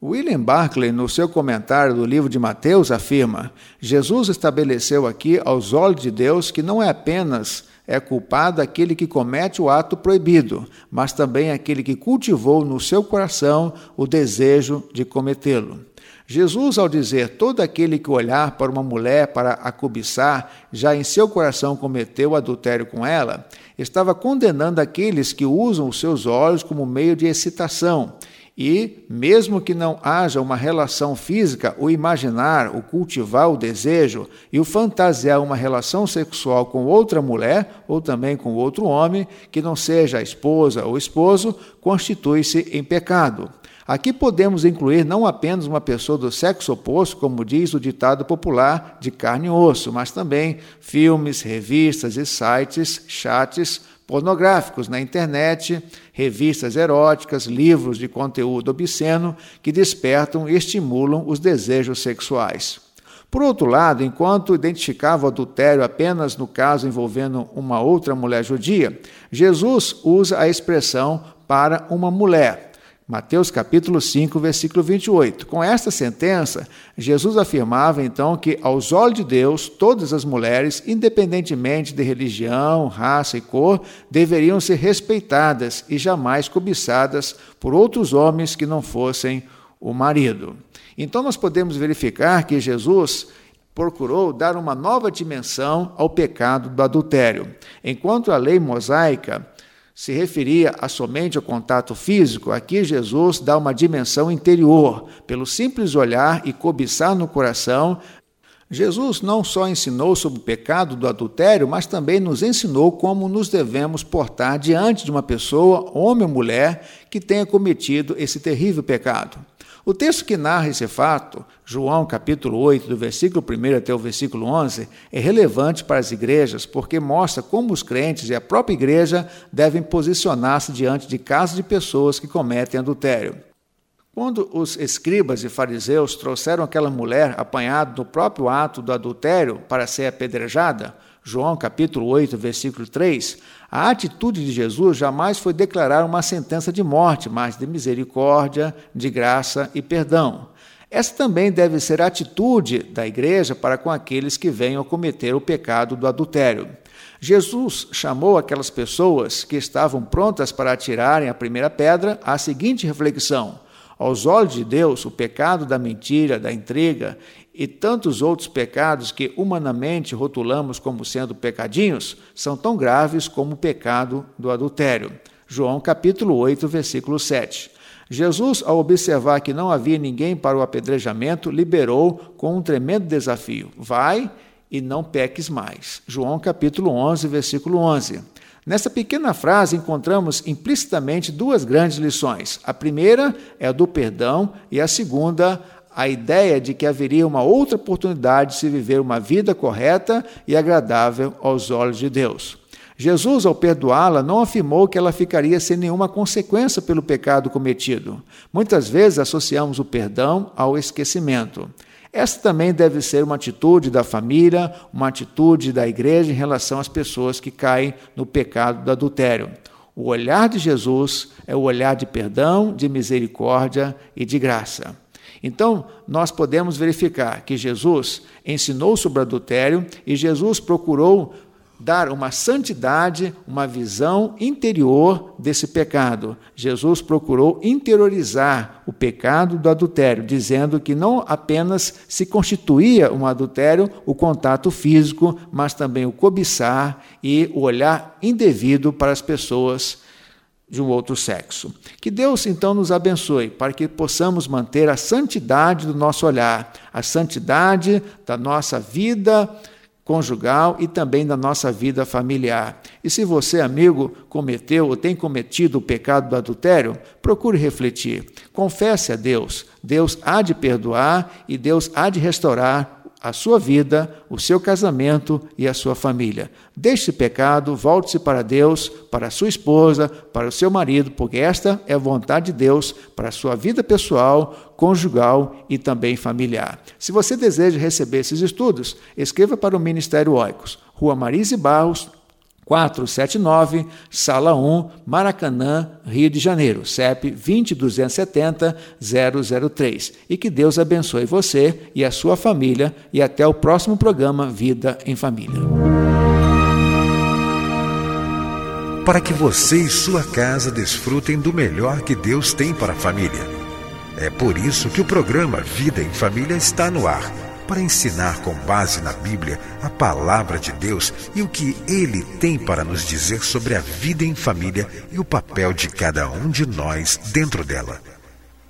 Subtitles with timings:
[0.00, 6.02] William Barclay, no seu comentário do livro de Mateus, afirma: Jesus estabeleceu aqui, aos olhos
[6.02, 11.10] de Deus, que não é apenas é culpado aquele que comete o ato proibido, mas
[11.10, 15.80] também aquele que cultivou no seu coração o desejo de cometê-lo.
[16.26, 21.02] Jesus, ao dizer todo aquele que olhar para uma mulher para a cobiçar, já em
[21.02, 23.48] seu coração cometeu adultério com ela,
[23.78, 28.12] estava condenando aqueles que usam os seus olhos como meio de excitação.
[28.60, 34.58] E, mesmo que não haja uma relação física, o imaginar, o cultivar o desejo e
[34.58, 39.76] o fantasiar uma relação sexual com outra mulher ou também com outro homem, que não
[39.76, 43.48] seja a esposa ou esposo, constitui-se em pecado.
[43.86, 48.98] Aqui podemos incluir não apenas uma pessoa do sexo oposto, como diz o ditado popular,
[49.00, 55.84] de carne e osso, mas também filmes, revistas e sites, chats pornográficos na internet,
[56.14, 62.80] revistas eróticas, livros de conteúdo obsceno que despertam e estimulam os desejos sexuais.
[63.30, 68.98] Por outro lado, enquanto identificava o adultério apenas no caso envolvendo uma outra mulher judia,
[69.30, 72.67] Jesus usa a expressão para uma mulher
[73.10, 75.46] Mateus capítulo 5, versículo 28.
[75.46, 81.94] Com esta sentença, Jesus afirmava então que, aos olhos de Deus, todas as mulheres, independentemente
[81.94, 88.66] de religião, raça e cor, deveriam ser respeitadas e jamais cobiçadas por outros homens que
[88.66, 89.42] não fossem
[89.80, 90.54] o marido.
[90.98, 93.28] Então, nós podemos verificar que Jesus
[93.74, 97.54] procurou dar uma nova dimensão ao pecado do adultério.
[97.82, 99.46] Enquanto a lei mosaica
[99.98, 105.08] se referia a somente ao contato físico, aqui Jesus dá uma dimensão interior.
[105.26, 107.98] Pelo simples olhar e cobiçar no coração,
[108.70, 113.48] Jesus não só ensinou sobre o pecado do adultério, mas também nos ensinou como nos
[113.48, 119.44] devemos portar diante de uma pessoa, homem ou mulher, que tenha cometido esse terrível pecado.
[119.88, 124.44] O texto que narra esse fato, João capítulo 8, do versículo 1 até o versículo
[124.44, 129.26] 11, é relevante para as igrejas porque mostra como os crentes e a própria igreja
[129.50, 133.36] devem posicionar-se diante de casos de pessoas que cometem adultério.
[134.14, 139.86] Quando os escribas e fariseus trouxeram aquela mulher apanhada no próprio ato do adultério para
[139.86, 143.38] ser apedrejada, João capítulo 8, versículo 3,
[143.70, 149.10] a atitude de Jesus jamais foi declarar uma sentença de morte, mas de misericórdia, de
[149.10, 150.48] graça e perdão.
[150.90, 155.40] Essa também deve ser a atitude da igreja para com aqueles que venham cometer o
[155.40, 156.68] pecado do adultério.
[157.20, 163.60] Jesus chamou aquelas pessoas que estavam prontas para atirarem a primeira pedra à seguinte reflexão:
[163.98, 167.18] aos olhos de Deus, o pecado da mentira, da intriga
[167.58, 173.56] e tantos outros pecados que humanamente rotulamos como sendo pecadinhos são tão graves como o
[173.56, 175.10] pecado do adultério.
[175.48, 177.68] João capítulo 8, versículo 7.
[178.08, 183.70] Jesus, ao observar que não havia ninguém para o apedrejamento, liberou com um tremendo desafio:
[183.76, 184.30] Vai
[184.70, 186.00] e não peques mais.
[186.06, 188.20] João capítulo 11, versículo 11.
[188.68, 192.60] Nessa pequena frase encontramos implicitamente duas grandes lições.
[192.62, 195.58] A primeira é a do perdão e a segunda,
[195.94, 200.56] a ideia de que haveria uma outra oportunidade de se viver uma vida correta e
[200.56, 202.58] agradável aos olhos de Deus.
[202.96, 208.20] Jesus, ao perdoá-la, não afirmou que ela ficaria sem nenhuma consequência pelo pecado cometido.
[208.52, 211.70] Muitas vezes associamos o perdão ao esquecimento.
[212.12, 216.88] Essa também deve ser uma atitude da família, uma atitude da igreja em relação às
[216.88, 219.50] pessoas que caem no pecado do adultério.
[219.94, 224.96] O olhar de Jesus é o olhar de perdão, de misericórdia e de graça.
[225.42, 231.34] Então, nós podemos verificar que Jesus ensinou sobre adultério e Jesus procurou
[231.80, 236.36] dar uma santidade, uma visão interior desse pecado.
[236.56, 243.88] Jesus procurou interiorizar o pecado do adultério, dizendo que não apenas se constituía um adultério
[244.04, 249.98] o contato físico, mas também o cobiçar e o olhar indevido para as pessoas
[250.68, 251.74] de um outro sexo.
[252.00, 257.02] Que Deus então nos abençoe para que possamos manter a santidade do nosso olhar, a
[257.02, 259.48] santidade da nossa vida
[260.08, 262.80] conjugal e também da nossa vida familiar.
[263.04, 268.24] E se você, amigo, cometeu ou tem cometido o pecado do adultério, procure refletir.
[268.50, 269.66] Confesse a Deus.
[269.84, 275.40] Deus há de perdoar e Deus há de restaurar a sua vida, o seu casamento
[275.56, 276.50] e a sua família.
[276.76, 281.38] Deixe esse pecado, volte-se para Deus, para a sua esposa, para o seu marido, porque
[281.38, 286.80] esta é a vontade de Deus para a sua vida pessoal, conjugal e também familiar.
[286.98, 292.08] Se você deseja receber esses estudos, escreva para o Ministério Oicos, Rua Marise Barros,
[292.68, 300.12] 479, Sala 1, Maracanã, Rio de Janeiro, CEP 20270 003.
[300.28, 304.98] E que Deus abençoe você e a sua família e até o próximo programa Vida
[305.06, 305.58] em Família.
[309.06, 313.48] Para que você e sua casa desfrutem do melhor que Deus tem para a família.
[314.18, 318.54] É por isso que o programa Vida em Família está no ar para ensinar com
[318.54, 323.44] base na Bíblia a palavra de Deus e o que ele tem para nos dizer
[323.44, 328.00] sobre a vida em família e o papel de cada um de nós dentro dela.